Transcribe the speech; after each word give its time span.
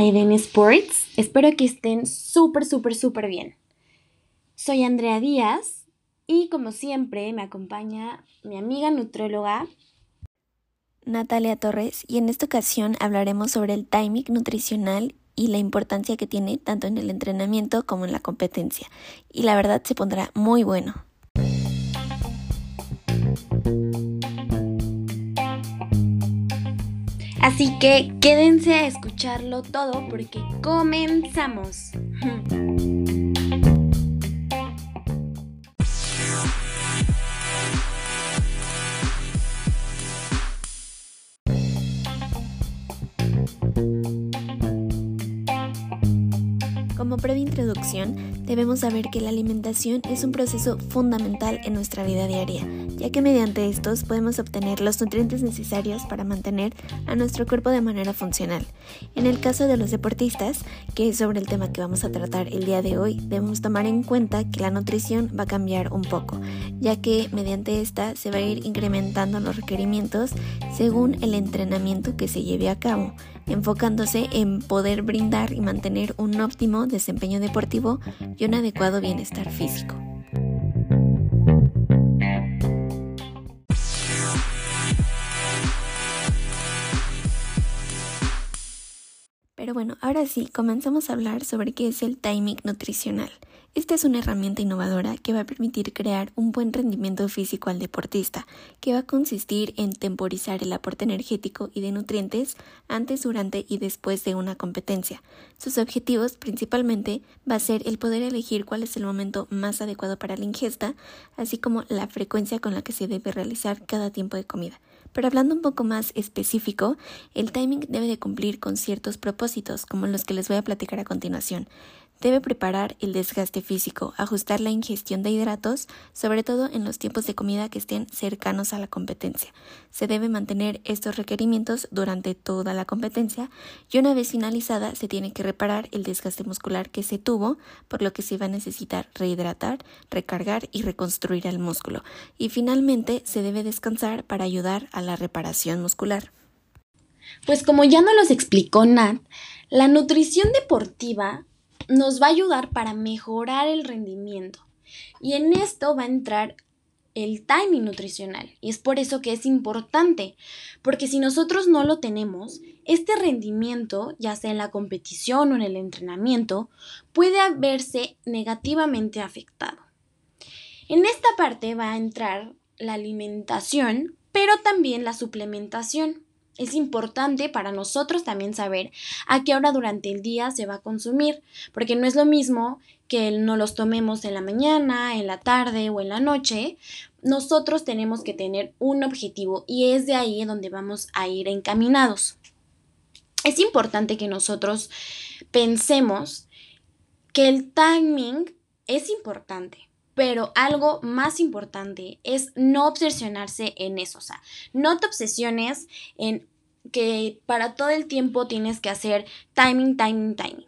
a 0.00 0.02
Eden 0.02 0.32
Sports, 0.32 1.08
espero 1.18 1.54
que 1.58 1.66
estén 1.66 2.06
súper, 2.06 2.64
súper, 2.64 2.94
súper 2.94 3.26
bien. 3.26 3.56
Soy 4.54 4.82
Andrea 4.82 5.20
Díaz 5.20 5.84
y 6.26 6.48
como 6.48 6.72
siempre 6.72 7.30
me 7.34 7.42
acompaña 7.42 8.24
mi 8.42 8.56
amiga 8.56 8.90
nutróloga 8.90 9.66
Natalia 11.04 11.56
Torres 11.56 12.04
y 12.08 12.16
en 12.16 12.30
esta 12.30 12.46
ocasión 12.46 12.96
hablaremos 12.98 13.50
sobre 13.50 13.74
el 13.74 13.86
timing 13.86 14.24
nutricional 14.30 15.14
y 15.36 15.48
la 15.48 15.58
importancia 15.58 16.16
que 16.16 16.26
tiene 16.26 16.56
tanto 16.56 16.86
en 16.86 16.96
el 16.96 17.10
entrenamiento 17.10 17.84
como 17.84 18.06
en 18.06 18.12
la 18.12 18.20
competencia. 18.20 18.88
Y 19.30 19.42
la 19.42 19.54
verdad 19.54 19.82
se 19.84 19.94
pondrá 19.94 20.30
muy 20.32 20.62
bueno. 20.62 21.09
Así 27.50 27.76
que 27.80 28.12
quédense 28.20 28.72
a 28.74 28.86
escucharlo 28.86 29.62
todo 29.62 30.06
porque 30.08 30.40
comenzamos. 30.62 31.90
debemos 48.50 48.80
saber 48.80 49.10
que 49.12 49.20
la 49.20 49.28
alimentación 49.28 50.02
es 50.10 50.24
un 50.24 50.32
proceso 50.32 50.76
fundamental 50.76 51.60
en 51.62 51.72
nuestra 51.72 52.02
vida 52.02 52.26
diaria, 52.26 52.66
ya 52.96 53.10
que 53.10 53.22
mediante 53.22 53.68
estos 53.68 54.02
podemos 54.02 54.40
obtener 54.40 54.80
los 54.80 55.00
nutrientes 55.00 55.44
necesarios 55.44 56.02
para 56.06 56.24
mantener 56.24 56.74
a 57.06 57.14
nuestro 57.14 57.46
cuerpo 57.46 57.70
de 57.70 57.80
manera 57.80 58.12
funcional. 58.12 58.66
En 59.14 59.26
el 59.26 59.38
caso 59.38 59.68
de 59.68 59.76
los 59.76 59.92
deportistas, 59.92 60.64
que 60.96 61.10
es 61.10 61.18
sobre 61.18 61.38
el 61.38 61.46
tema 61.46 61.70
que 61.70 61.80
vamos 61.80 62.02
a 62.02 62.10
tratar 62.10 62.48
el 62.48 62.64
día 62.64 62.82
de 62.82 62.98
hoy, 62.98 63.20
debemos 63.22 63.60
tomar 63.60 63.86
en 63.86 64.02
cuenta 64.02 64.42
que 64.42 64.58
la 64.58 64.72
nutrición 64.72 65.30
va 65.38 65.44
a 65.44 65.46
cambiar 65.46 65.92
un 65.92 66.02
poco, 66.02 66.40
ya 66.80 67.00
que 67.00 67.28
mediante 67.30 67.80
esta 67.80 68.16
se 68.16 68.32
va 68.32 68.38
a 68.38 68.40
ir 68.40 68.66
incrementando 68.66 69.38
los 69.38 69.54
requerimientos 69.54 70.32
según 70.76 71.22
el 71.22 71.34
entrenamiento 71.34 72.16
que 72.16 72.26
se 72.26 72.42
lleve 72.42 72.68
a 72.68 72.80
cabo 72.80 73.14
enfocándose 73.50 74.28
en 74.32 74.60
poder 74.60 75.02
brindar 75.02 75.52
y 75.52 75.60
mantener 75.60 76.14
un 76.16 76.40
óptimo 76.40 76.86
desempeño 76.86 77.40
deportivo 77.40 78.00
y 78.36 78.44
un 78.44 78.54
adecuado 78.54 79.00
bienestar 79.00 79.50
físico. 79.50 79.96
Pero 89.54 89.74
bueno, 89.74 89.98
ahora 90.00 90.26
sí, 90.26 90.46
comenzamos 90.46 91.10
a 91.10 91.12
hablar 91.12 91.44
sobre 91.44 91.72
qué 91.72 91.88
es 91.88 92.02
el 92.02 92.16
timing 92.16 92.56
nutricional. 92.64 93.30
Esta 93.76 93.94
es 93.94 94.02
una 94.02 94.18
herramienta 94.18 94.62
innovadora 94.62 95.16
que 95.16 95.32
va 95.32 95.40
a 95.40 95.46
permitir 95.46 95.92
crear 95.92 96.32
un 96.34 96.50
buen 96.50 96.72
rendimiento 96.72 97.28
físico 97.28 97.70
al 97.70 97.78
deportista, 97.78 98.44
que 98.80 98.92
va 98.92 98.98
a 99.00 99.02
consistir 99.04 99.74
en 99.76 99.92
temporizar 99.92 100.60
el 100.64 100.72
aporte 100.72 101.04
energético 101.04 101.70
y 101.72 101.80
de 101.80 101.92
nutrientes 101.92 102.56
antes, 102.88 103.22
durante 103.22 103.64
y 103.68 103.78
después 103.78 104.24
de 104.24 104.34
una 104.34 104.56
competencia. 104.56 105.22
Sus 105.56 105.78
objetivos 105.78 106.32
principalmente 106.32 107.22
va 107.48 107.54
a 107.54 107.60
ser 107.60 107.86
el 107.86 107.96
poder 107.96 108.22
elegir 108.22 108.64
cuál 108.64 108.82
es 108.82 108.96
el 108.96 109.04
momento 109.04 109.46
más 109.50 109.80
adecuado 109.80 110.18
para 110.18 110.36
la 110.36 110.44
ingesta, 110.44 110.96
así 111.36 111.56
como 111.56 111.84
la 111.88 112.08
frecuencia 112.08 112.58
con 112.58 112.74
la 112.74 112.82
que 112.82 112.92
se 112.92 113.06
debe 113.06 113.30
realizar 113.30 113.86
cada 113.86 114.10
tiempo 114.10 114.36
de 114.36 114.44
comida. 114.44 114.80
Pero 115.12 115.26
hablando 115.26 115.54
un 115.54 115.60
poco 115.62 115.84
más 115.84 116.12
específico, 116.14 116.96
el 117.34 117.52
timing 117.52 117.86
debe 117.88 118.06
de 118.06 118.18
cumplir 118.18 118.60
con 118.60 118.76
ciertos 118.76 119.18
propósitos, 119.18 119.86
como 119.86 120.06
los 120.06 120.24
que 120.24 120.34
les 120.34 120.48
voy 120.48 120.56
a 120.56 120.62
platicar 120.62 121.00
a 121.00 121.04
continuación. 121.04 121.68
Debe 122.20 122.42
preparar 122.42 122.96
el 123.00 123.14
desgaste 123.14 123.62
físico, 123.62 124.12
ajustar 124.18 124.60
la 124.60 124.68
ingestión 124.68 125.22
de 125.22 125.30
hidratos, 125.30 125.88
sobre 126.12 126.42
todo 126.42 126.68
en 126.70 126.84
los 126.84 126.98
tiempos 126.98 127.26
de 127.26 127.34
comida 127.34 127.70
que 127.70 127.78
estén 127.78 128.06
cercanos 128.10 128.74
a 128.74 128.78
la 128.78 128.88
competencia. 128.88 129.54
Se 129.90 130.06
debe 130.06 130.28
mantener 130.28 130.82
estos 130.84 131.16
requerimientos 131.16 131.88
durante 131.90 132.34
toda 132.34 132.74
la 132.74 132.84
competencia 132.84 133.48
y 133.90 133.96
una 133.96 134.12
vez 134.12 134.32
finalizada 134.32 134.94
se 134.94 135.08
tiene 135.08 135.32
que 135.32 135.42
reparar 135.42 135.88
el 135.92 136.02
desgaste 136.02 136.44
muscular 136.44 136.90
que 136.90 137.02
se 137.02 137.16
tuvo, 137.16 137.56
por 137.88 138.02
lo 138.02 138.12
que 138.12 138.20
se 138.20 138.36
va 138.36 138.46
a 138.46 138.50
necesitar 138.50 139.08
rehidratar, 139.14 139.78
recargar 140.10 140.68
y 140.72 140.82
reconstruir 140.82 141.46
el 141.46 141.58
músculo. 141.58 142.04
Y 142.36 142.50
finalmente 142.50 143.22
se 143.24 143.40
debe 143.40 143.62
descansar 143.62 144.24
para 144.24 144.44
ayudar 144.44 144.90
a 144.92 145.00
la 145.00 145.16
reparación 145.16 145.80
muscular. 145.80 146.32
Pues 147.46 147.62
como 147.62 147.84
ya 147.84 148.02
nos 148.02 148.14
los 148.14 148.30
explicó 148.30 148.84
Nat, 148.84 149.22
la 149.70 149.88
nutrición 149.88 150.52
deportiva 150.52 151.46
nos 151.90 152.22
va 152.22 152.28
a 152.28 152.30
ayudar 152.30 152.70
para 152.70 152.94
mejorar 152.94 153.68
el 153.68 153.84
rendimiento. 153.84 154.64
Y 155.20 155.34
en 155.34 155.52
esto 155.52 155.94
va 155.96 156.04
a 156.04 156.06
entrar 156.06 156.56
el 157.14 157.44
timing 157.44 157.84
nutricional. 157.84 158.56
Y 158.60 158.70
es 158.70 158.78
por 158.78 158.98
eso 158.98 159.20
que 159.20 159.32
es 159.32 159.44
importante, 159.44 160.36
porque 160.82 161.08
si 161.08 161.18
nosotros 161.18 161.66
no 161.66 161.84
lo 161.84 161.98
tenemos, 161.98 162.60
este 162.84 163.16
rendimiento, 163.16 164.14
ya 164.18 164.36
sea 164.36 164.52
en 164.52 164.58
la 164.58 164.70
competición 164.70 165.52
o 165.52 165.56
en 165.56 165.62
el 165.62 165.76
entrenamiento, 165.76 166.70
puede 167.12 167.38
verse 167.56 168.16
negativamente 168.24 169.20
afectado. 169.20 169.78
En 170.88 171.04
esta 171.04 171.28
parte 171.36 171.74
va 171.74 171.92
a 171.92 171.96
entrar 171.96 172.54
la 172.78 172.94
alimentación, 172.94 174.16
pero 174.32 174.52
también 174.62 175.04
la 175.04 175.12
suplementación. 175.12 176.22
Es 176.60 176.74
importante 176.74 177.48
para 177.48 177.72
nosotros 177.72 178.22
también 178.22 178.52
saber 178.52 178.92
a 179.26 179.44
qué 179.44 179.56
hora 179.56 179.72
durante 179.72 180.12
el 180.12 180.20
día 180.20 180.50
se 180.50 180.66
va 180.66 180.74
a 180.74 180.82
consumir, 180.82 181.42
porque 181.72 181.96
no 181.96 182.06
es 182.06 182.14
lo 182.14 182.26
mismo 182.26 182.80
que 183.08 183.30
no 183.30 183.56
los 183.56 183.74
tomemos 183.74 184.26
en 184.26 184.34
la 184.34 184.42
mañana, 184.42 185.16
en 185.16 185.26
la 185.26 185.40
tarde 185.40 185.88
o 185.88 186.02
en 186.02 186.10
la 186.10 186.20
noche. 186.20 186.76
Nosotros 187.22 187.84
tenemos 187.84 188.22
que 188.22 188.34
tener 188.34 188.74
un 188.78 189.04
objetivo 189.04 189.64
y 189.66 189.92
es 189.92 190.04
de 190.04 190.14
ahí 190.14 190.44
donde 190.44 190.68
vamos 190.68 191.08
a 191.14 191.28
ir 191.28 191.48
encaminados. 191.48 192.36
Es 193.42 193.58
importante 193.58 194.18
que 194.18 194.28
nosotros 194.28 194.90
pensemos 195.50 196.46
que 197.32 197.48
el 197.48 197.72
timing 197.72 198.54
es 198.86 199.08
importante, 199.08 199.88
pero 200.20 200.52
algo 200.54 201.00
más 201.00 201.40
importante 201.40 202.18
es 202.24 202.52
no 202.54 202.86
obsesionarse 202.86 203.72
en 203.78 203.96
eso. 203.98 204.18
O 204.18 204.20
sea, 204.20 204.42
no 204.74 204.98
te 204.98 205.06
obsesiones 205.06 205.88
en 206.18 206.46
que 206.92 207.40
para 207.46 207.74
todo 207.74 207.88
el 207.88 208.04
tiempo 208.04 208.46
tienes 208.46 208.80
que 208.80 208.90
hacer 208.90 209.24
timing, 209.54 209.96
timing, 209.96 210.36
timing. 210.36 210.66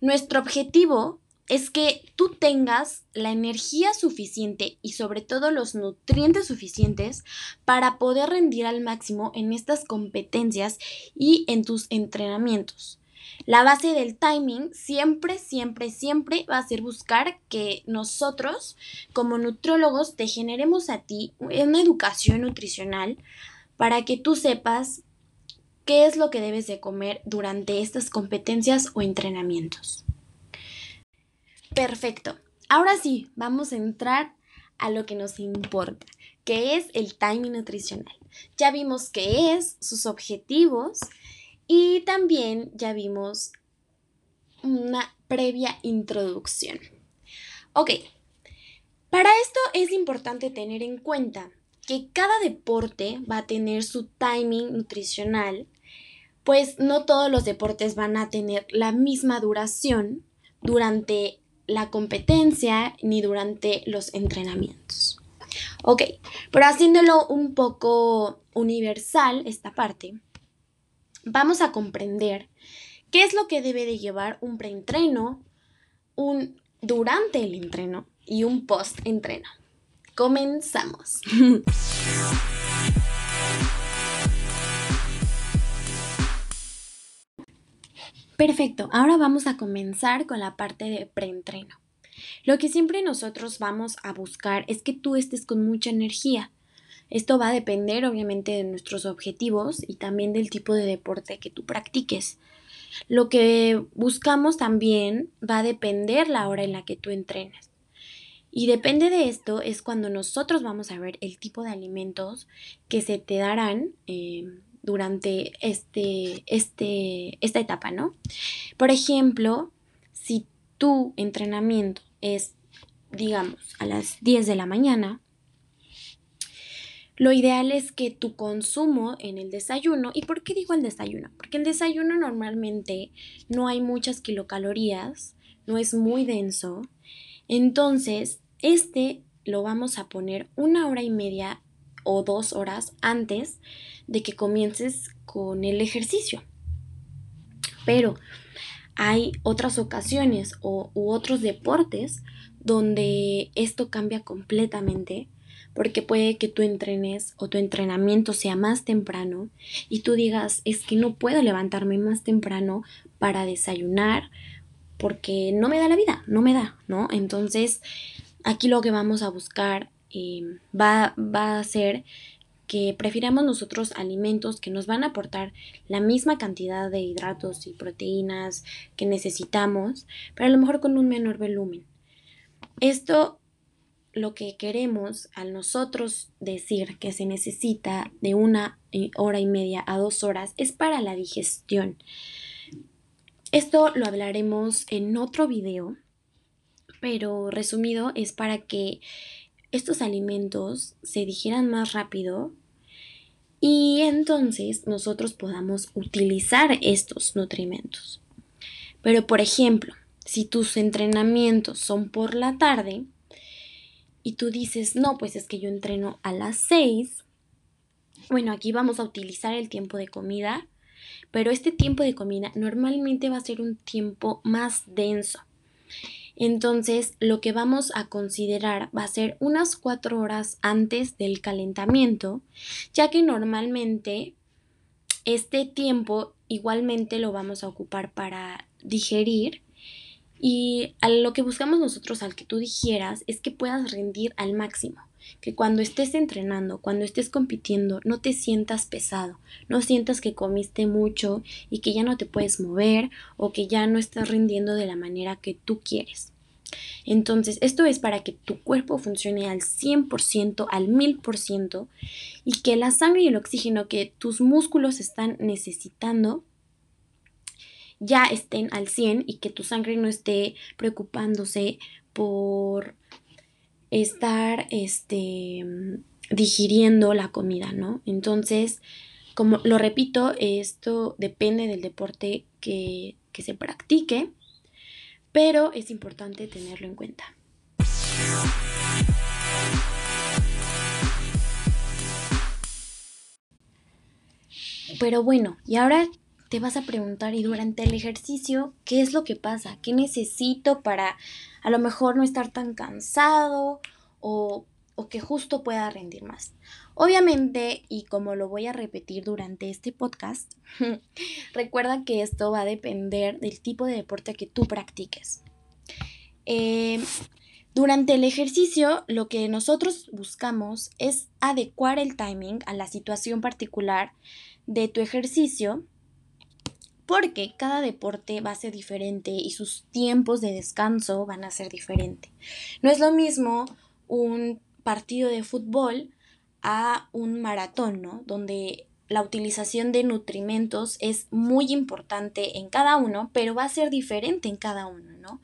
Nuestro 0.00 0.40
objetivo 0.40 1.20
es 1.46 1.68
que 1.68 2.10
tú 2.16 2.36
tengas 2.40 3.02
la 3.12 3.32
energía 3.32 3.92
suficiente 3.92 4.78
y 4.80 4.92
sobre 4.94 5.20
todo 5.20 5.50
los 5.50 5.74
nutrientes 5.74 6.46
suficientes 6.46 7.22
para 7.66 7.98
poder 7.98 8.30
rendir 8.30 8.64
al 8.64 8.80
máximo 8.80 9.30
en 9.34 9.52
estas 9.52 9.84
competencias 9.84 10.78
y 11.14 11.44
en 11.48 11.66
tus 11.66 11.86
entrenamientos. 11.90 12.98
La 13.44 13.62
base 13.62 13.88
del 13.88 14.16
timing 14.16 14.72
siempre, 14.74 15.38
siempre, 15.38 15.90
siempre 15.90 16.46
va 16.50 16.58
a 16.58 16.66
ser 16.66 16.82
buscar 16.82 17.38
que 17.48 17.82
nosotros 17.86 18.76
como 19.12 19.38
nutriólogos 19.38 20.16
te 20.16 20.26
generemos 20.26 20.90
a 20.90 21.02
ti 21.02 21.32
una 21.38 21.80
educación 21.80 22.40
nutricional 22.40 23.18
para 23.76 24.04
que 24.04 24.16
tú 24.16 24.36
sepas 24.36 25.02
qué 25.84 26.06
es 26.06 26.16
lo 26.16 26.30
que 26.30 26.40
debes 26.40 26.66
de 26.66 26.80
comer 26.80 27.22
durante 27.24 27.80
estas 27.80 28.10
competencias 28.10 28.90
o 28.94 29.02
entrenamientos. 29.02 30.04
Perfecto. 31.74 32.36
Ahora 32.68 32.96
sí, 32.96 33.30
vamos 33.36 33.72
a 33.72 33.76
entrar 33.76 34.34
a 34.78 34.90
lo 34.90 35.06
que 35.06 35.14
nos 35.14 35.38
importa, 35.38 36.06
que 36.44 36.76
es 36.76 36.86
el 36.94 37.14
timing 37.14 37.52
nutricional. 37.52 38.16
Ya 38.56 38.70
vimos 38.70 39.10
qué 39.10 39.54
es, 39.54 39.76
sus 39.80 40.06
objetivos 40.06 41.00
y 41.66 42.00
también 42.00 42.70
ya 42.74 42.92
vimos 42.92 43.52
una 44.62 45.14
previa 45.28 45.78
introducción. 45.82 46.78
Ok, 47.72 47.90
para 49.10 49.30
esto 49.42 49.60
es 49.74 49.92
importante 49.92 50.50
tener 50.50 50.82
en 50.82 50.98
cuenta 50.98 51.50
que 51.86 52.08
cada 52.12 52.38
deporte 52.40 53.20
va 53.30 53.38
a 53.38 53.46
tener 53.46 53.82
su 53.82 54.06
timing 54.06 54.72
nutricional 54.72 55.66
pues 56.46 56.78
no 56.78 57.04
todos 57.04 57.28
los 57.28 57.44
deportes 57.44 57.96
van 57.96 58.16
a 58.16 58.30
tener 58.30 58.68
la 58.70 58.92
misma 58.92 59.40
duración 59.40 60.22
durante 60.62 61.40
la 61.66 61.90
competencia 61.90 62.94
ni 63.02 63.20
durante 63.20 63.82
los 63.86 64.14
entrenamientos. 64.14 65.18
Ok, 65.82 66.02
pero 66.52 66.66
haciéndolo 66.66 67.26
un 67.26 67.54
poco 67.54 68.38
universal 68.54 69.42
esta 69.46 69.74
parte, 69.74 70.14
vamos 71.26 71.60
a 71.60 71.72
comprender 71.72 72.48
qué 73.10 73.24
es 73.24 73.34
lo 73.34 73.48
que 73.48 73.60
debe 73.60 73.84
de 73.84 73.98
llevar 73.98 74.38
un 74.40 74.56
preentreno, 74.56 75.42
un 76.14 76.58
durante 76.80 77.42
el 77.44 77.54
entreno 77.54 78.06
y 78.24 78.44
un 78.44 78.64
post-entreno. 78.66 79.48
Comenzamos. 80.14 81.20
Perfecto, 88.36 88.88
ahora 88.92 89.16
vamos 89.16 89.46
a 89.46 89.56
comenzar 89.56 90.26
con 90.26 90.38
la 90.40 90.56
parte 90.56 90.84
de 90.84 91.06
preentreno. 91.06 91.80
Lo 92.44 92.58
que 92.58 92.68
siempre 92.68 93.02
nosotros 93.02 93.58
vamos 93.58 93.96
a 94.02 94.12
buscar 94.12 94.64
es 94.68 94.82
que 94.82 94.92
tú 94.92 95.16
estés 95.16 95.44
con 95.44 95.66
mucha 95.66 95.90
energía. 95.90 96.52
Esto 97.10 97.38
va 97.38 97.48
a 97.48 97.52
depender 97.52 98.04
obviamente 98.04 98.52
de 98.52 98.64
nuestros 98.64 99.06
objetivos 99.06 99.82
y 99.86 99.96
también 99.96 100.32
del 100.32 100.50
tipo 100.50 100.74
de 100.74 100.86
deporte 100.86 101.38
que 101.38 101.50
tú 101.50 101.64
practiques. 101.64 102.38
Lo 103.08 103.28
que 103.28 103.84
buscamos 103.94 104.56
también 104.56 105.30
va 105.48 105.58
a 105.58 105.62
depender 105.62 106.28
la 106.28 106.48
hora 106.48 106.64
en 106.64 106.72
la 106.72 106.84
que 106.84 106.96
tú 106.96 107.10
entrenes. 107.10 107.70
Y 108.50 108.66
depende 108.66 109.10
de 109.10 109.28
esto 109.28 109.60
es 109.60 109.82
cuando 109.82 110.08
nosotros 110.08 110.62
vamos 110.62 110.90
a 110.90 110.98
ver 110.98 111.18
el 111.20 111.38
tipo 111.38 111.62
de 111.62 111.70
alimentos 111.70 112.48
que 112.88 113.02
se 113.02 113.18
te 113.18 113.36
darán 113.36 113.90
eh, 114.06 114.44
durante 114.82 115.52
este, 115.60 116.42
este, 116.46 117.36
esta 117.42 117.60
etapa, 117.60 117.90
¿no? 117.90 118.14
Por 118.78 118.90
ejemplo, 118.90 119.72
si 120.12 120.46
tu 120.78 121.12
entrenamiento 121.16 122.00
es, 122.22 122.54
digamos, 123.10 123.74
a 123.78 123.84
las 123.84 124.16
10 124.22 124.46
de 124.46 124.54
la 124.54 124.64
mañana, 124.64 125.20
lo 127.16 127.32
ideal 127.32 127.72
es 127.72 127.92
que 127.92 128.10
tu 128.10 128.36
consumo 128.36 129.16
en 129.18 129.38
el 129.38 129.50
desayuno, 129.50 130.10
¿y 130.14 130.22
por 130.22 130.42
qué 130.42 130.54
digo 130.54 130.74
el 130.74 130.82
desayuno? 130.82 131.30
Porque 131.36 131.56
el 131.56 131.64
desayuno 131.64 132.16
normalmente 132.18 133.10
no 133.48 133.68
hay 133.68 133.80
muchas 133.80 134.20
kilocalorías, 134.20 135.34
no 135.66 135.78
es 135.78 135.94
muy 135.94 136.26
denso, 136.26 136.82
entonces 137.48 138.40
este 138.60 139.22
lo 139.44 139.62
vamos 139.62 139.98
a 139.98 140.08
poner 140.08 140.48
una 140.56 140.88
hora 140.88 141.02
y 141.02 141.10
media 141.10 141.62
o 142.04 142.22
dos 142.22 142.52
horas 142.52 142.92
antes 143.00 143.60
de 144.06 144.22
que 144.22 144.34
comiences 144.34 145.10
con 145.24 145.64
el 145.64 145.80
ejercicio. 145.80 146.42
Pero 147.84 148.16
hay 148.94 149.32
otras 149.42 149.78
ocasiones 149.78 150.54
o, 150.60 150.90
u 150.94 151.10
otros 151.10 151.40
deportes 151.40 152.22
donde 152.60 153.50
esto 153.54 153.90
cambia 153.90 154.20
completamente 154.20 155.28
porque 155.76 156.00
puede 156.02 156.38
que 156.38 156.48
tú 156.48 156.62
entrenes 156.62 157.34
o 157.36 157.48
tu 157.48 157.58
entrenamiento 157.58 158.32
sea 158.32 158.56
más 158.56 158.84
temprano 158.84 159.50
y 159.90 160.00
tú 160.00 160.14
digas, 160.14 160.62
es 160.64 160.84
que 160.84 160.96
no 160.96 161.14
puedo 161.14 161.42
levantarme 161.42 161.98
más 161.98 162.24
temprano 162.24 162.82
para 163.18 163.44
desayunar 163.44 164.30
porque 164.96 165.52
no 165.52 165.68
me 165.68 165.78
da 165.78 165.88
la 165.88 165.96
vida, 165.96 166.24
no 166.26 166.40
me 166.40 166.54
da, 166.54 166.76
¿no? 166.88 167.08
Entonces, 167.12 167.82
aquí 168.42 168.68
lo 168.68 168.80
que 168.80 168.90
vamos 168.90 169.22
a 169.22 169.28
buscar 169.28 169.90
eh, 170.10 170.42
va, 170.74 171.14
va 171.18 171.58
a 171.58 171.64
ser 171.64 172.04
que 172.66 172.94
prefiramos 172.98 173.44
nosotros 173.44 173.92
alimentos 173.96 174.60
que 174.60 174.70
nos 174.70 174.86
van 174.86 175.04
a 175.04 175.08
aportar 175.08 175.52
la 175.88 176.00
misma 176.00 176.38
cantidad 176.38 176.90
de 176.90 177.00
hidratos 177.00 177.66
y 177.66 177.74
proteínas 177.74 178.64
que 178.96 179.04
necesitamos, 179.04 180.06
pero 180.34 180.46
a 180.46 180.50
lo 180.50 180.58
mejor 180.58 180.80
con 180.80 180.96
un 180.96 181.08
menor 181.08 181.36
volumen. 181.36 181.84
Esto 182.80 183.38
lo 184.16 184.34
que 184.34 184.56
queremos 184.56 185.28
al 185.34 185.52
nosotros 185.52 186.30
decir 186.40 186.98
que 186.98 187.12
se 187.12 187.26
necesita 187.26 188.10
de 188.22 188.34
una 188.34 188.78
hora 189.14 189.40
y 189.40 189.46
media 189.46 189.84
a 189.86 189.98
dos 189.98 190.24
horas 190.24 190.54
es 190.56 190.72
para 190.72 191.02
la 191.02 191.14
digestión. 191.14 191.98
Esto 193.52 193.92
lo 193.94 194.06
hablaremos 194.06 194.86
en 194.88 195.18
otro 195.18 195.46
video, 195.46 195.98
pero 196.98 197.50
resumido 197.50 198.12
es 198.14 198.32
para 198.32 198.62
que 198.62 199.00
estos 199.70 200.00
alimentos 200.00 200.94
se 201.02 201.26
digieran 201.26 201.68
más 201.68 201.92
rápido 201.92 202.52
y 203.60 204.00
entonces 204.00 204.86
nosotros 204.86 205.34
podamos 205.34 205.90
utilizar 205.92 206.78
estos 206.80 207.36
nutrimentos. 207.36 208.22
Pero 209.02 209.26
por 209.26 209.42
ejemplo, 209.42 209.92
si 210.24 210.46
tus 210.46 210.78
entrenamientos 210.78 211.78
son 211.78 212.08
por 212.08 212.34
la 212.34 212.56
tarde 212.56 213.04
y 214.26 214.32
tú 214.32 214.50
dices, 214.50 214.96
no, 214.96 215.18
pues 215.18 215.36
es 215.36 215.46
que 215.46 215.60
yo 215.60 215.68
entreno 215.68 216.18
a 216.24 216.32
las 216.32 216.56
6, 216.56 217.24
bueno, 218.28 218.50
aquí 218.50 218.72
vamos 218.72 218.98
a 218.98 219.04
utilizar 219.04 219.54
el 219.54 219.68
tiempo 219.68 219.98
de 219.98 220.08
comida, 220.08 220.66
pero 221.30 221.52
este 221.52 221.70
tiempo 221.70 222.02
de 222.02 222.16
comida 222.16 222.50
normalmente 222.56 223.30
va 223.30 223.36
a 223.36 223.40
ser 223.40 223.60
un 223.60 223.76
tiempo 223.76 224.40
más 224.42 224.82
denso. 224.88 225.38
Entonces, 226.34 227.14
lo 227.20 227.40
que 227.40 227.52
vamos 227.52 227.92
a 227.94 228.08
considerar 228.08 228.90
va 228.92 229.04
a 229.04 229.08
ser 229.08 229.36
unas 229.38 229.76
cuatro 229.76 230.18
horas 230.18 230.58
antes 230.60 231.16
del 231.18 231.40
calentamiento, 231.40 232.42
ya 232.92 233.10
que 233.10 233.22
normalmente 233.22 234.34
este 235.24 235.66
tiempo 235.66 236.34
igualmente 236.48 237.20
lo 237.20 237.30
vamos 237.30 237.62
a 237.62 237.68
ocupar 237.68 238.12
para 238.12 238.66
digerir 238.82 239.62
y 240.40 240.94
lo 241.02 241.32
que 241.32 241.42
buscamos 241.42 241.78
nosotros 241.78 242.22
al 242.22 242.34
que 242.34 242.44
tú 242.44 242.58
digieras 242.58 243.24
es 243.26 243.40
que 243.40 243.50
puedas 243.50 243.90
rendir 243.90 244.34
al 244.36 244.52
máximo, 244.54 245.00
que 245.40 245.54
cuando 245.54 245.82
estés 245.82 246.14
entrenando, 246.14 246.78
cuando 246.78 247.04
estés 247.04 247.30
compitiendo, 247.30 248.00
no 248.04 248.20
te 248.20 248.32
sientas 248.32 248.86
pesado, 248.86 249.38
no 249.68 249.82
sientas 249.82 250.20
que 250.20 250.34
comiste 250.34 250.86
mucho 250.86 251.42
y 251.70 251.80
que 251.80 251.94
ya 251.94 252.02
no 252.02 252.16
te 252.16 252.26
puedes 252.26 252.60
mover 252.60 253.10
o 253.36 253.52
que 253.52 253.66
ya 253.66 253.86
no 253.86 253.98
estás 253.98 254.28
rindiendo 254.28 254.74
de 254.74 254.86
la 254.86 254.96
manera 254.96 255.36
que 255.36 255.54
tú 255.54 255.80
quieres. 255.80 256.32
Entonces, 257.04 257.58
esto 257.60 257.86
es 257.86 258.00
para 258.00 258.24
que 258.24 258.32
tu 258.32 258.60
cuerpo 258.60 258.98
funcione 258.98 259.48
al 259.48 259.60
100%, 259.60 260.66
al 260.70 260.88
1000% 260.88 261.86
y 262.44 262.52
que 262.62 262.76
la 262.76 262.90
sangre 262.90 263.22
y 263.22 263.28
el 263.28 263.36
oxígeno 263.36 263.86
que 263.86 264.12
tus 264.18 264.40
músculos 264.40 264.98
están 264.98 265.36
necesitando 265.38 266.42
ya 268.00 268.24
estén 268.26 268.68
al 268.72 268.88
100 268.88 269.24
y 269.26 269.38
que 269.38 269.50
tu 269.50 269.62
sangre 269.62 269.96
no 269.96 270.08
esté 270.08 270.54
preocupándose 270.76 271.78
por 272.12 272.94
estar 273.90 274.66
este 274.70 275.64
digiriendo 276.30 277.14
la 277.14 277.28
comida, 277.28 277.72
¿no? 277.72 278.00
Entonces, 278.04 278.82
como 279.34 279.58
lo 279.64 279.78
repito, 279.78 280.34
esto 280.38 281.14
depende 281.18 281.66
del 281.68 281.82
deporte 281.82 282.44
que, 282.60 283.16
que 283.32 283.42
se 283.42 283.54
practique 283.54 284.32
pero 285.36 285.70
es 285.74 285.90
importante 285.90 286.46
tenerlo 286.46 286.86
en 286.86 286.94
cuenta. 286.94 287.24
Pero 294.98 295.22
bueno, 295.22 295.58
y 295.66 295.76
ahora 295.76 296.08
te 296.48 296.60
vas 296.60 296.76
a 296.76 296.82
preguntar 296.82 297.34
y 297.34 297.42
durante 297.42 297.82
el 297.82 297.94
ejercicio, 297.94 298.74
¿qué 298.84 299.00
es 299.00 299.12
lo 299.12 299.24
que 299.24 299.36
pasa? 299.36 299.78
¿Qué 299.82 299.92
necesito 299.92 300.82
para 300.82 301.16
a 301.62 301.70
lo 301.70 301.78
mejor 301.78 302.16
no 302.16 302.22
estar 302.22 302.50
tan 302.52 302.74
cansado 302.74 303.80
o, 304.20 304.64
o 304.94 305.08
que 305.08 305.20
justo 305.20 305.62
pueda 305.62 305.90
rendir 305.90 306.22
más? 306.22 306.52
Obviamente, 306.94 307.84
y 307.88 308.04
como 308.04 308.34
lo 308.34 308.48
voy 308.48 308.66
a 308.66 308.72
repetir 308.72 309.24
durante 309.24 309.68
este 309.68 309.92
podcast, 309.92 310.54
recuerda 311.52 312.04
que 312.04 312.22
esto 312.22 312.50
va 312.50 312.60
a 312.60 312.64
depender 312.64 313.38
del 313.40 313.60
tipo 313.60 313.86
de 313.86 313.94
deporte 313.94 314.34
que 314.34 314.46
tú 314.46 314.66
practiques. 314.66 315.42
Eh, 316.46 317.04
durante 317.74 318.14
el 318.14 318.24
ejercicio, 318.24 319.04
lo 319.08 319.28
que 319.28 319.46
nosotros 319.48 320.08
buscamos 320.10 320.90
es 320.98 321.28
adecuar 321.40 321.98
el 321.98 322.16
timing 322.16 322.60
a 322.64 322.72
la 322.72 322.86
situación 322.86 323.42
particular 323.42 324.12
de 324.66 324.88
tu 324.88 325.02
ejercicio, 325.02 325.84
porque 327.06 327.54
cada 327.56 327.80
deporte 327.80 328.40
va 328.40 328.50
a 328.50 328.56
ser 328.56 328.72
diferente 328.72 329.30
y 329.30 329.50
sus 329.50 329.84
tiempos 329.92 330.40
de 330.40 330.52
descanso 330.52 331.24
van 331.24 331.44
a 331.44 331.50
ser 331.50 331.68
diferentes. 331.68 332.30
No 332.82 332.90
es 332.90 332.98
lo 332.98 333.12
mismo 333.12 333.64
un 334.08 334.60
partido 334.82 335.28
de 335.30 335.42
fútbol 335.42 336.10
a 336.62 337.08
un 337.12 337.40
maratón, 337.40 338.02
¿no? 338.02 338.22
Donde 338.26 338.86
la 339.08 339.22
utilización 339.22 339.92
de 339.92 340.02
nutrimentos 340.02 340.96
es 341.00 341.28
muy 341.30 341.72
importante 341.72 342.58
en 342.58 342.68
cada 342.68 342.96
uno, 342.96 343.30
pero 343.32 343.54
va 343.54 343.64
a 343.64 343.68
ser 343.68 343.90
diferente 343.90 344.48
en 344.48 344.56
cada 344.56 344.86
uno, 344.86 345.12
¿no? 345.12 345.40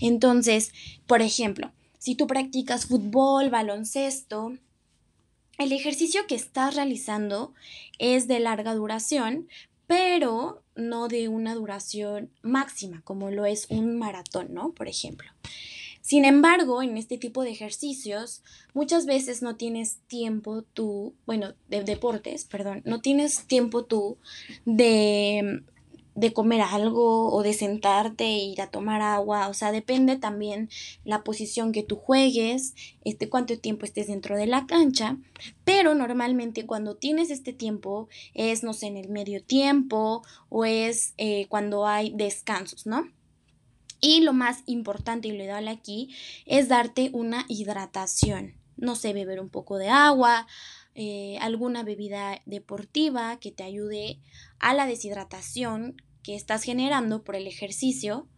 Entonces, 0.00 0.72
por 1.06 1.22
ejemplo, 1.22 1.72
si 1.98 2.14
tú 2.14 2.26
practicas 2.26 2.86
fútbol, 2.86 3.50
baloncesto, 3.50 4.52
el 5.58 5.72
ejercicio 5.72 6.26
que 6.26 6.34
estás 6.34 6.76
realizando 6.76 7.52
es 7.98 8.28
de 8.28 8.38
larga 8.40 8.74
duración, 8.74 9.48
pero 9.88 10.62
no 10.76 11.08
de 11.08 11.28
una 11.28 11.54
duración 11.54 12.30
máxima, 12.42 13.00
como 13.02 13.30
lo 13.30 13.46
es 13.46 13.66
un 13.70 13.98
maratón, 13.98 14.52
¿no? 14.54 14.72
Por 14.72 14.86
ejemplo. 14.86 15.28
Sin 16.02 16.24
embargo, 16.24 16.82
en 16.82 16.96
este 16.96 17.18
tipo 17.18 17.42
de 17.42 17.50
ejercicios, 17.50 18.42
muchas 18.74 19.06
veces 19.06 19.42
no 19.42 19.56
tienes 19.56 19.96
tiempo 20.06 20.62
tú, 20.62 21.14
bueno, 21.26 21.54
de 21.68 21.82
deportes, 21.82 22.44
perdón, 22.44 22.82
no 22.84 23.00
tienes 23.00 23.46
tiempo 23.46 23.84
tú 23.84 24.18
de, 24.64 25.62
de 26.18 26.32
comer 26.32 26.62
algo 26.62 27.32
o 27.32 27.42
de 27.44 27.52
sentarte 27.52 28.24
e 28.24 28.38
ir 28.38 28.60
a 28.60 28.70
tomar 28.70 29.02
agua, 29.02 29.46
o 29.48 29.54
sea, 29.54 29.70
depende 29.70 30.16
también 30.16 30.68
la 31.04 31.22
posición 31.22 31.70
que 31.70 31.84
tú 31.84 31.94
juegues, 31.94 32.74
este 33.04 33.28
cuánto 33.28 33.56
tiempo 33.60 33.84
estés 33.84 34.08
dentro 34.08 34.36
de 34.36 34.48
la 34.48 34.66
cancha, 34.66 35.16
pero 35.64 35.94
normalmente 35.94 36.66
cuando 36.66 36.96
tienes 36.96 37.30
este 37.30 37.52
tiempo 37.52 38.08
es, 38.34 38.64
no 38.64 38.72
sé, 38.72 38.88
en 38.88 38.96
el 38.96 39.08
medio 39.10 39.44
tiempo 39.44 40.22
o 40.48 40.64
es 40.64 41.14
eh, 41.18 41.46
cuando 41.48 41.86
hay 41.86 42.12
descansos, 42.16 42.84
¿no? 42.84 43.06
Y 44.00 44.20
lo 44.20 44.32
más 44.32 44.64
importante 44.66 45.28
y 45.28 45.32
lo 45.32 45.44
ideal 45.44 45.68
aquí 45.68 46.12
es 46.46 46.68
darte 46.68 47.10
una 47.12 47.44
hidratación. 47.48 48.54
No 48.76 48.96
sé, 48.96 49.12
beber 49.12 49.40
un 49.40 49.50
poco 49.50 49.76
de 49.76 49.88
agua, 49.88 50.46
eh, 50.94 51.38
alguna 51.40 51.84
bebida 51.84 52.42
deportiva 52.44 53.38
que 53.38 53.52
te 53.52 53.62
ayude 53.62 54.18
a 54.58 54.74
la 54.74 54.86
deshidratación 54.86 55.96
que 56.28 56.34
estás 56.34 56.62
generando 56.62 57.24
por 57.24 57.36
el 57.36 57.46
ejercicio 57.46 58.28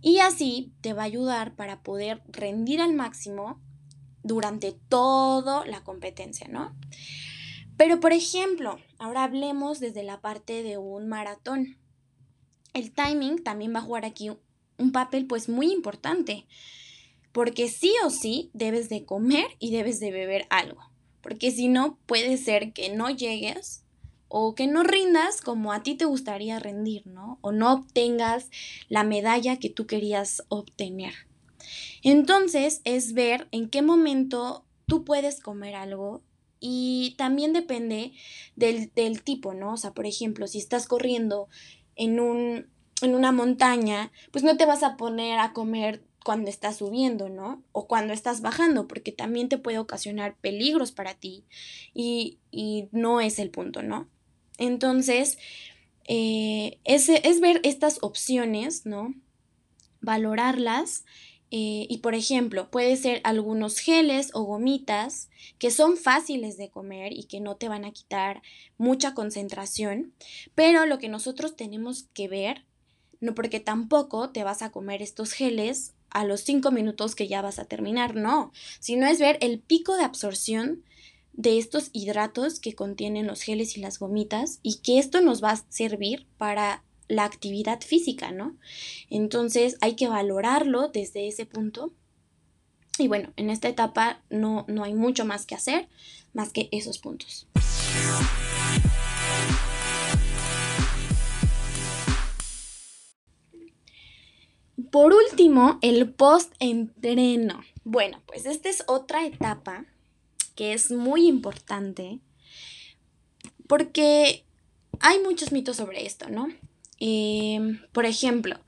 y 0.00 0.20
así 0.20 0.72
te 0.80 0.92
va 0.92 1.02
a 1.02 1.06
ayudar 1.06 1.56
para 1.56 1.82
poder 1.82 2.22
rendir 2.28 2.80
al 2.80 2.94
máximo 2.94 3.60
durante 4.22 4.70
toda 4.70 5.66
la 5.66 5.82
competencia, 5.82 6.46
¿no? 6.46 6.76
Pero 7.76 7.98
por 7.98 8.12
ejemplo, 8.12 8.78
ahora 9.00 9.24
hablemos 9.24 9.80
desde 9.80 10.04
la 10.04 10.20
parte 10.20 10.62
de 10.62 10.78
un 10.78 11.08
maratón. 11.08 11.78
El 12.74 12.92
timing 12.92 13.42
también 13.42 13.74
va 13.74 13.80
a 13.80 13.82
jugar 13.82 14.04
aquí 14.04 14.30
un 14.78 14.92
papel 14.92 15.26
pues 15.26 15.48
muy 15.48 15.72
importante, 15.72 16.46
porque 17.32 17.68
sí 17.68 17.92
o 18.04 18.10
sí 18.10 18.52
debes 18.54 18.88
de 18.88 19.04
comer 19.04 19.48
y 19.58 19.72
debes 19.72 19.98
de 19.98 20.12
beber 20.12 20.46
algo, 20.48 20.92
porque 21.22 21.50
si 21.50 21.66
no 21.66 21.98
puede 22.06 22.36
ser 22.36 22.72
que 22.72 22.94
no 22.94 23.10
llegues 23.10 23.82
o 24.28 24.54
que 24.54 24.66
no 24.66 24.82
rindas 24.82 25.40
como 25.40 25.72
a 25.72 25.82
ti 25.82 25.94
te 25.94 26.04
gustaría 26.04 26.58
rendir, 26.58 27.06
¿no? 27.06 27.38
O 27.40 27.52
no 27.52 27.72
obtengas 27.72 28.50
la 28.88 29.04
medalla 29.04 29.58
que 29.58 29.70
tú 29.70 29.86
querías 29.86 30.42
obtener. 30.48 31.14
Entonces 32.02 32.80
es 32.84 33.12
ver 33.12 33.48
en 33.50 33.68
qué 33.68 33.82
momento 33.82 34.64
tú 34.86 35.04
puedes 35.04 35.40
comer 35.40 35.74
algo 35.74 36.22
y 36.60 37.14
también 37.18 37.52
depende 37.52 38.12
del, 38.54 38.92
del 38.94 39.22
tipo, 39.22 39.54
¿no? 39.54 39.74
O 39.74 39.76
sea, 39.76 39.92
por 39.92 40.06
ejemplo, 40.06 40.46
si 40.46 40.58
estás 40.58 40.86
corriendo 40.86 41.48
en, 41.94 42.20
un, 42.20 42.66
en 43.02 43.14
una 43.14 43.32
montaña, 43.32 44.12
pues 44.32 44.44
no 44.44 44.56
te 44.56 44.66
vas 44.66 44.82
a 44.82 44.96
poner 44.96 45.38
a 45.38 45.52
comer 45.52 46.02
cuando 46.24 46.50
estás 46.50 46.78
subiendo, 46.78 47.28
¿no? 47.28 47.62
O 47.72 47.86
cuando 47.86 48.12
estás 48.12 48.40
bajando, 48.40 48.88
porque 48.88 49.12
también 49.12 49.48
te 49.48 49.58
puede 49.58 49.78
ocasionar 49.78 50.36
peligros 50.36 50.90
para 50.90 51.14
ti 51.14 51.44
y, 51.94 52.38
y 52.50 52.88
no 52.90 53.20
es 53.20 53.38
el 53.38 53.50
punto, 53.50 53.82
¿no? 53.82 54.08
Entonces, 54.58 55.38
eh, 56.08 56.78
es, 56.84 57.08
ver 57.40 57.60
estas 57.64 57.98
opciones, 58.02 58.86
¿no? 58.86 59.14
Valorarlas. 60.00 61.04
Eh, 61.52 61.86
y 61.88 61.98
por 61.98 62.14
ejemplo, 62.14 62.70
puede 62.70 62.96
ser 62.96 63.20
algunos 63.22 63.78
geles 63.78 64.30
o 64.34 64.42
gomitas 64.42 65.28
que 65.58 65.70
son 65.70 65.96
fáciles 65.96 66.56
de 66.56 66.70
comer 66.70 67.12
y 67.12 67.24
que 67.24 67.40
no 67.40 67.56
te 67.56 67.68
van 67.68 67.84
a 67.84 67.92
quitar 67.92 68.42
mucha 68.78 69.14
concentración, 69.14 70.12
pero 70.56 70.86
lo 70.86 70.98
que 70.98 71.08
nosotros 71.08 71.54
tenemos 71.54 72.08
que 72.14 72.26
ver, 72.26 72.64
no 73.20 73.36
porque 73.36 73.60
tampoco 73.60 74.30
te 74.30 74.42
vas 74.42 74.60
a 74.60 74.72
comer 74.72 75.02
estos 75.02 75.32
geles 75.32 75.94
a 76.10 76.24
los 76.24 76.40
cinco 76.40 76.72
minutos 76.72 77.14
que 77.14 77.28
ya 77.28 77.42
vas 77.42 77.60
a 77.60 77.64
terminar, 77.64 78.16
no, 78.16 78.50
sino 78.80 79.06
es 79.06 79.20
ver 79.20 79.38
el 79.40 79.60
pico 79.60 79.96
de 79.96 80.04
absorción 80.04 80.82
de 81.36 81.58
estos 81.58 81.90
hidratos 81.92 82.60
que 82.60 82.74
contienen 82.74 83.26
los 83.26 83.42
geles 83.42 83.76
y 83.76 83.80
las 83.80 83.98
gomitas 83.98 84.58
y 84.62 84.78
que 84.78 84.98
esto 84.98 85.20
nos 85.20 85.44
va 85.44 85.50
a 85.50 85.64
servir 85.68 86.26
para 86.38 86.82
la 87.08 87.24
actividad 87.24 87.80
física, 87.82 88.32
¿no? 88.32 88.56
Entonces 89.10 89.76
hay 89.80 89.94
que 89.94 90.08
valorarlo 90.08 90.88
desde 90.88 91.28
ese 91.28 91.46
punto. 91.46 91.92
Y 92.98 93.08
bueno, 93.08 93.32
en 93.36 93.50
esta 93.50 93.68
etapa 93.68 94.22
no, 94.30 94.64
no 94.68 94.82
hay 94.82 94.94
mucho 94.94 95.24
más 95.26 95.44
que 95.44 95.54
hacer, 95.54 95.88
más 96.32 96.52
que 96.52 96.68
esos 96.72 96.98
puntos. 96.98 97.46
Por 104.90 105.12
último, 105.12 105.78
el 105.82 106.10
post-entreno. 106.10 107.62
Bueno, 107.84 108.22
pues 108.26 108.46
esta 108.46 108.70
es 108.70 108.82
otra 108.86 109.26
etapa 109.26 109.84
que 110.56 110.72
es 110.72 110.90
muy 110.90 111.28
importante 111.28 112.18
porque 113.68 114.44
hay 115.00 115.20
muchos 115.20 115.52
mitos 115.52 115.76
sobre 115.76 116.06
esto, 116.06 116.28
¿no? 116.28 116.48
Por 117.92 118.06
ejemplo, 118.06 118.58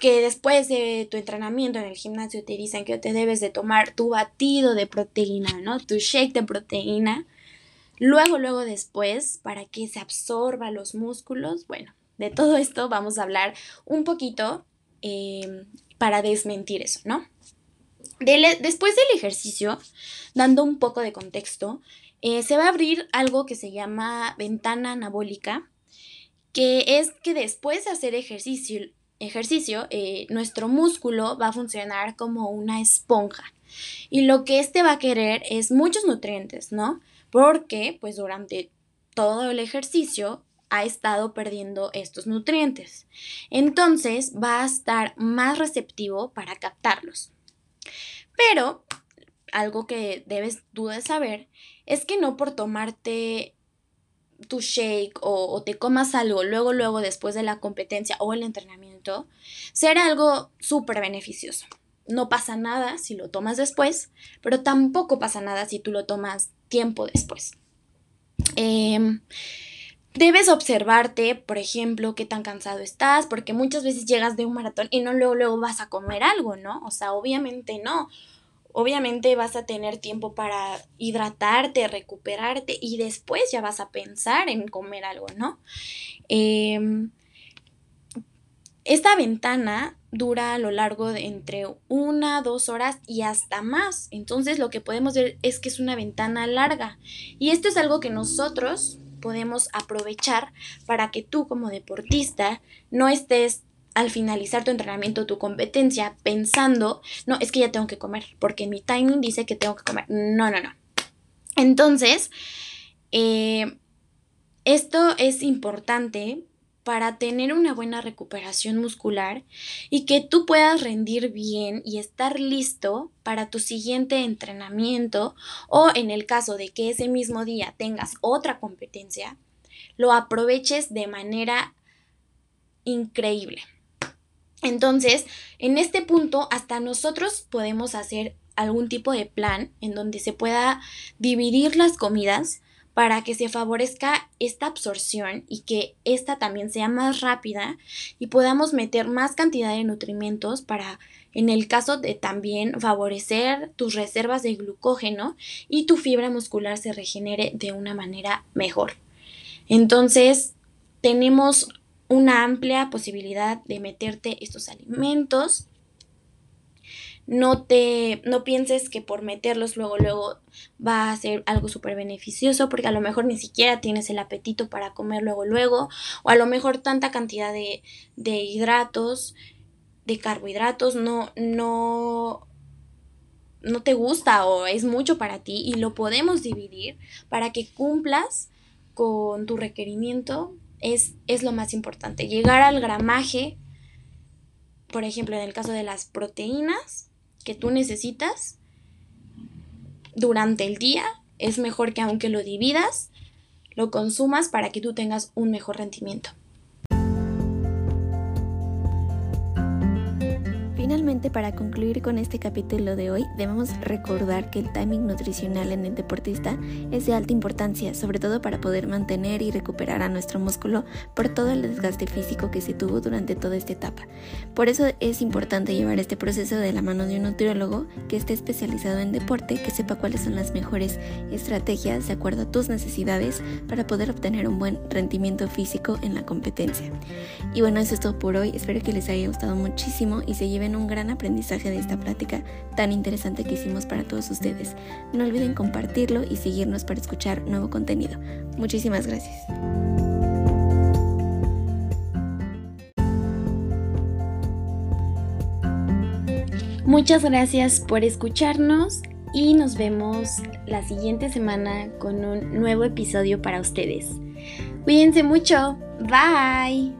que 0.00 0.20
después 0.20 0.68
de 0.68 1.06
tu 1.10 1.16
entrenamiento 1.16 1.78
en 1.78 1.86
el 1.86 1.96
gimnasio 1.96 2.44
te 2.44 2.56
dicen 2.56 2.84
que 2.84 2.98
te 2.98 3.12
debes 3.12 3.40
de 3.40 3.50
tomar 3.50 3.94
tu 3.94 4.10
batido 4.10 4.74
de 4.74 4.86
proteína, 4.86 5.60
¿no? 5.60 5.78
Tu 5.78 5.96
shake 5.96 6.32
de 6.32 6.42
proteína. 6.42 7.26
Luego, 7.98 8.38
luego 8.38 8.60
después, 8.60 9.40
para 9.42 9.64
que 9.64 9.88
se 9.88 9.98
absorba 9.98 10.70
los 10.70 10.94
músculos. 10.94 11.66
Bueno, 11.66 11.94
de 12.16 12.30
todo 12.30 12.56
esto 12.56 12.88
vamos 12.88 13.18
a 13.18 13.24
hablar 13.24 13.54
un 13.84 14.04
poquito 14.04 14.64
em, 15.02 15.66
para 15.98 16.22
desmentir 16.22 16.82
eso, 16.82 17.00
¿no? 17.04 17.26
Después 18.20 18.96
del 18.96 19.16
ejercicio, 19.16 19.78
dando 20.34 20.64
un 20.64 20.78
poco 20.78 21.00
de 21.00 21.12
contexto, 21.12 21.80
eh, 22.20 22.42
se 22.42 22.56
va 22.56 22.64
a 22.64 22.68
abrir 22.68 23.08
algo 23.12 23.46
que 23.46 23.54
se 23.54 23.70
llama 23.70 24.34
ventana 24.38 24.92
anabólica, 24.92 25.70
que 26.52 26.98
es 26.98 27.12
que 27.22 27.34
después 27.34 27.84
de 27.84 27.92
hacer 27.92 28.14
ejercicio, 28.14 28.80
ejercicio 29.20 29.86
eh, 29.90 30.26
nuestro 30.30 30.68
músculo 30.68 31.38
va 31.38 31.48
a 31.48 31.52
funcionar 31.52 32.16
como 32.16 32.50
una 32.50 32.80
esponja. 32.80 33.44
Y 34.10 34.22
lo 34.22 34.44
que 34.44 34.60
este 34.60 34.82
va 34.82 34.92
a 34.92 34.98
querer 34.98 35.42
es 35.50 35.70
muchos 35.70 36.04
nutrientes, 36.06 36.72
¿no? 36.72 37.00
Porque 37.30 37.98
pues 38.00 38.16
durante 38.16 38.70
todo 39.14 39.50
el 39.50 39.58
ejercicio 39.58 40.42
ha 40.70 40.84
estado 40.84 41.34
perdiendo 41.34 41.90
estos 41.92 42.26
nutrientes. 42.26 43.06
Entonces 43.50 44.32
va 44.42 44.62
a 44.62 44.66
estar 44.66 45.14
más 45.16 45.58
receptivo 45.58 46.32
para 46.32 46.56
captarlos. 46.56 47.32
Pero 48.36 48.84
algo 49.52 49.86
que 49.86 50.22
debes 50.26 50.62
tú 50.72 50.88
de 50.88 51.00
saber 51.00 51.48
es 51.86 52.04
que 52.04 52.18
no 52.18 52.36
por 52.36 52.52
tomarte 52.52 53.54
tu 54.46 54.60
shake 54.60 55.18
o, 55.20 55.62
te 55.64 55.74
comas 55.74 56.14
algo 56.14 56.44
luego, 56.44 56.72
luego 56.72 57.00
después 57.00 57.34
de 57.34 57.42
la 57.42 57.58
competencia 57.58 58.16
o 58.20 58.32
el 58.32 58.42
entrenamiento, 58.42 59.26
será 59.72 60.06
algo 60.06 60.52
súper 60.60 61.00
beneficioso. 61.00 61.66
No 62.06 62.28
pasa 62.28 62.56
nada 62.56 62.98
si 62.98 63.16
lo 63.16 63.30
tomas 63.30 63.56
después, 63.56 64.10
pero 64.40 64.62
tampoco 64.62 65.18
pasa 65.18 65.40
nada 65.40 65.66
si 65.66 65.78
tú 65.78 65.90
lo 65.90 66.06
tomas 66.06 66.50
tiempo 66.68 67.06
después. 67.06 67.52
Em, 68.56 69.20
debes 70.18 70.48
observarte, 70.48 71.36
por 71.36 71.58
ejemplo, 71.58 72.14
qué 72.14 72.26
tan 72.26 72.42
cansado 72.42 72.80
estás, 72.80 73.26
porque 73.26 73.52
muchas 73.52 73.84
veces 73.84 74.04
llegas 74.04 74.36
de 74.36 74.46
un 74.46 74.54
maratón 74.54 74.88
y 74.90 75.00
no 75.00 75.12
luego, 75.12 75.34
luego 75.34 75.60
vas 75.60 75.80
a 75.80 75.88
comer 75.88 76.22
algo, 76.24 76.56
¿no? 76.56 76.80
O 76.84 76.90
sea, 76.90 77.12
obviamente 77.12 77.80
no. 77.82 78.08
Obviamente 78.72 79.34
vas 79.34 79.56
a 79.56 79.64
tener 79.64 79.96
tiempo 79.96 80.34
para 80.34 80.84
hidratarte, 80.98 81.88
recuperarte 81.88 82.76
y 82.80 82.98
después 82.98 83.42
ya 83.50 83.60
vas 83.60 83.80
a 83.80 83.90
pensar 83.90 84.48
en 84.48 84.68
comer 84.68 85.04
algo, 85.04 85.26
¿no? 85.36 85.58
Em, 86.28 87.10
esta 88.84 89.16
ventana 89.16 89.96
dura 90.10 90.54
a 90.54 90.58
lo 90.58 90.70
largo 90.70 91.12
de 91.12 91.26
entre 91.26 91.66
una, 91.88 92.42
dos 92.42 92.68
horas 92.68 92.98
y 93.06 93.22
hasta 93.22 93.62
más. 93.62 94.08
Entonces 94.10 94.58
lo 94.58 94.70
que 94.70 94.80
podemos 94.80 95.14
ver 95.14 95.38
es 95.42 95.58
que 95.60 95.68
es 95.68 95.80
una 95.80 95.96
ventana 95.96 96.46
larga. 96.46 96.98
Y 97.38 97.50
esto 97.50 97.68
es 97.68 97.76
algo 97.76 98.00
que 98.00 98.10
nosotros 98.10 98.98
podemos 99.20 99.68
aprovechar 99.72 100.52
para 100.86 101.10
que 101.10 101.22
tú 101.22 101.46
como 101.46 101.68
deportista 101.68 102.60
no 102.90 103.08
estés 103.08 103.62
al 103.94 104.10
finalizar 104.10 104.64
tu 104.64 104.70
entrenamiento, 104.70 105.26
tu 105.26 105.38
competencia, 105.38 106.16
pensando, 106.22 107.02
no, 107.26 107.36
es 107.40 107.50
que 107.50 107.60
ya 107.60 107.72
tengo 107.72 107.86
que 107.86 107.98
comer, 107.98 108.36
porque 108.38 108.66
mi 108.66 108.80
timing 108.80 109.20
dice 109.20 109.44
que 109.44 109.56
tengo 109.56 109.74
que 109.76 109.84
comer. 109.84 110.04
No, 110.08 110.50
no, 110.50 110.60
no. 110.60 110.72
Entonces, 111.56 112.30
eh, 113.10 113.76
esto 114.64 115.16
es 115.18 115.42
importante 115.42 116.44
para 116.88 117.18
tener 117.18 117.52
una 117.52 117.74
buena 117.74 118.00
recuperación 118.00 118.78
muscular 118.78 119.42
y 119.90 120.06
que 120.06 120.22
tú 120.22 120.46
puedas 120.46 120.80
rendir 120.80 121.30
bien 121.30 121.82
y 121.84 121.98
estar 121.98 122.40
listo 122.40 123.12
para 123.22 123.50
tu 123.50 123.58
siguiente 123.58 124.24
entrenamiento 124.24 125.34
o 125.68 125.90
en 125.94 126.10
el 126.10 126.24
caso 126.24 126.56
de 126.56 126.70
que 126.70 126.88
ese 126.88 127.06
mismo 127.06 127.44
día 127.44 127.74
tengas 127.76 128.14
otra 128.22 128.58
competencia, 128.58 129.36
lo 129.98 130.14
aproveches 130.14 130.94
de 130.94 131.06
manera 131.08 131.74
increíble. 132.84 133.60
Entonces, 134.62 135.26
en 135.58 135.76
este 135.76 136.00
punto, 136.00 136.48
hasta 136.50 136.80
nosotros 136.80 137.44
podemos 137.50 137.94
hacer 137.94 138.34
algún 138.56 138.88
tipo 138.88 139.12
de 139.12 139.26
plan 139.26 139.70
en 139.82 139.94
donde 139.94 140.20
se 140.20 140.32
pueda 140.32 140.80
dividir 141.18 141.76
las 141.76 141.98
comidas 141.98 142.62
para 142.98 143.22
que 143.22 143.36
se 143.36 143.48
favorezca 143.48 144.28
esta 144.40 144.66
absorción 144.66 145.44
y 145.48 145.60
que 145.60 145.94
esta 146.04 146.40
también 146.40 146.68
sea 146.68 146.88
más 146.88 147.20
rápida 147.20 147.78
y 148.18 148.26
podamos 148.26 148.72
meter 148.72 149.06
más 149.06 149.36
cantidad 149.36 149.72
de 149.72 149.84
nutrimentos 149.84 150.62
para 150.62 150.98
en 151.32 151.48
el 151.48 151.68
caso 151.68 151.98
de 151.98 152.14
también 152.14 152.80
favorecer 152.80 153.70
tus 153.76 153.94
reservas 153.94 154.42
de 154.42 154.56
glucógeno 154.56 155.36
y 155.68 155.86
tu 155.86 155.96
fibra 155.96 156.28
muscular 156.28 156.76
se 156.76 156.92
regenere 156.92 157.52
de 157.54 157.70
una 157.70 157.94
manera 157.94 158.44
mejor. 158.52 158.94
Entonces, 159.68 160.54
tenemos 161.00 161.68
una 162.08 162.42
amplia 162.42 162.90
posibilidad 162.90 163.62
de 163.62 163.78
meterte 163.78 164.42
estos 164.42 164.68
alimentos 164.68 165.67
no 167.28 167.64
te, 167.64 168.22
no 168.24 168.42
pienses 168.42 168.88
que 168.88 169.02
por 169.02 169.20
meterlos 169.20 169.76
luego, 169.76 169.98
luego 169.98 170.38
va 170.84 171.12
a 171.12 171.16
ser 171.18 171.42
algo 171.44 171.68
súper 171.68 171.94
beneficioso, 171.94 172.70
porque 172.70 172.88
a 172.88 172.90
lo 172.90 173.02
mejor 173.02 173.26
ni 173.26 173.36
siquiera 173.36 173.82
tienes 173.82 174.08
el 174.08 174.18
apetito 174.18 174.70
para 174.70 174.94
comer 174.94 175.22
luego, 175.22 175.44
luego, 175.44 175.90
o 176.22 176.30
a 176.30 176.36
lo 176.36 176.46
mejor 176.46 176.78
tanta 176.78 177.10
cantidad 177.10 177.52
de, 177.52 177.82
de 178.16 178.36
hidratos, 178.36 179.34
de 180.06 180.18
carbohidratos, 180.18 180.94
no, 180.94 181.30
no, 181.36 182.46
no 183.60 183.82
te 183.82 183.92
gusta 183.92 184.46
o 184.46 184.66
es 184.66 184.84
mucho 184.84 185.18
para 185.18 185.40
ti 185.40 185.62
y 185.66 185.74
lo 185.74 185.94
podemos 185.94 186.42
dividir 186.42 186.96
para 187.28 187.52
que 187.52 187.68
cumplas 187.68 188.48
con 188.94 189.44
tu 189.44 189.58
requerimiento 189.58 190.54
es, 190.80 191.12
es 191.26 191.42
lo 191.42 191.52
más 191.52 191.74
importante. 191.74 192.26
Llegar 192.26 192.62
al 192.62 192.80
gramaje, 192.80 193.58
por 194.86 195.04
ejemplo, 195.04 195.36
en 195.36 195.42
el 195.42 195.52
caso 195.52 195.72
de 195.72 195.82
las 195.82 196.06
proteínas, 196.06 197.07
que 197.48 197.54
tú 197.54 197.70
necesitas 197.70 198.58
durante 200.14 200.66
el 200.66 200.76
día, 200.76 201.06
es 201.38 201.58
mejor 201.58 201.94
que 201.94 202.02
aunque 202.02 202.28
lo 202.28 202.42
dividas, 202.42 203.08
lo 203.74 203.90
consumas 203.90 204.50
para 204.50 204.68
que 204.68 204.82
tú 204.82 204.92
tengas 204.92 205.32
un 205.34 205.50
mejor 205.50 205.78
rendimiento. 205.78 206.28
Finalmente, 210.88 211.28
para 211.28 211.54
concluir 211.54 212.00
con 212.00 212.16
este 212.16 212.38
capítulo 212.38 212.96
de 212.96 213.10
hoy, 213.10 213.26
debemos 213.36 213.78
recordar 213.82 214.48
que 214.48 214.58
el 214.58 214.72
timing 214.72 215.06
nutricional 215.06 215.70
en 215.70 215.84
el 215.84 215.94
deportista 215.94 216.56
es 216.90 217.04
de 217.04 217.12
alta 217.12 217.34
importancia, 217.34 217.92
sobre 217.92 218.18
todo 218.18 218.40
para 218.40 218.58
poder 218.58 218.86
mantener 218.86 219.42
y 219.42 219.50
recuperar 219.50 220.00
a 220.00 220.08
nuestro 220.08 220.40
músculo 220.40 220.86
por 221.12 221.28
todo 221.28 221.50
el 221.50 221.60
desgaste 221.60 222.06
físico 222.06 222.50
que 222.50 222.62
se 222.62 222.72
tuvo 222.72 223.02
durante 223.02 223.36
toda 223.36 223.58
esta 223.58 223.74
etapa. 223.74 224.04
Por 224.54 224.70
eso 224.70 224.86
es 224.98 225.20
importante 225.20 225.74
llevar 225.74 225.98
este 225.98 226.16
proceso 226.16 226.56
de 226.56 226.72
la 226.72 226.80
mano 226.80 227.04
de 227.04 227.18
un 227.18 227.24
nutriólogo 227.24 227.84
que 228.08 228.16
esté 228.16 228.32
especializado 228.32 229.00
en 229.00 229.12
deporte, 229.12 229.60
que 229.60 229.70
sepa 229.70 229.96
cuáles 229.96 230.22
son 230.22 230.36
las 230.36 230.54
mejores 230.54 230.98
estrategias 231.30 232.06
de 232.06 232.14
acuerdo 232.14 232.44
a 232.44 232.50
tus 232.50 232.70
necesidades 232.70 233.42
para 233.68 233.86
poder 233.86 234.08
obtener 234.08 234.48
un 234.48 234.58
buen 234.58 234.78
rendimiento 234.88 235.48
físico 235.48 235.98
en 236.00 236.14
la 236.14 236.24
competencia. 236.24 236.90
Y 237.52 237.60
bueno, 237.60 237.78
eso 237.78 237.92
es 237.92 238.00
todo 238.00 238.18
por 238.18 238.36
hoy. 238.36 238.52
Espero 238.54 238.80
que 238.80 238.94
les 238.94 239.10
haya 239.10 239.28
gustado 239.28 239.54
muchísimo 239.54 240.22
y 240.26 240.32
se 240.32 240.48
lleven 240.48 240.77
un 240.78 240.86
gran 240.86 241.10
aprendizaje 241.10 241.70
de 241.70 241.78
esta 241.78 241.98
plática 241.98 242.42
tan 242.76 242.92
interesante 242.92 243.44
que 243.44 243.54
hicimos 243.54 243.86
para 243.86 244.04
todos 244.04 244.30
ustedes. 244.30 244.74
No 245.12 245.24
olviden 245.24 245.54
compartirlo 245.54 246.24
y 246.24 246.36
seguirnos 246.36 246.84
para 246.84 247.00
escuchar 247.00 247.42
nuevo 247.42 247.68
contenido. 247.68 248.18
Muchísimas 248.56 249.06
gracias. 249.06 249.34
Muchas 256.88 257.22
gracias 257.22 257.80
por 257.80 258.02
escucharnos 258.02 259.02
y 259.34 259.52
nos 259.52 259.76
vemos 259.76 260.36
la 260.66 260.82
siguiente 260.82 261.28
semana 261.30 261.88
con 261.98 262.24
un 262.24 262.54
nuevo 262.58 262.84
episodio 262.84 263.42
para 263.42 263.60
ustedes. 263.60 264.06
Cuídense 264.84 265.22
mucho. 265.22 265.76
Bye. 266.00 266.94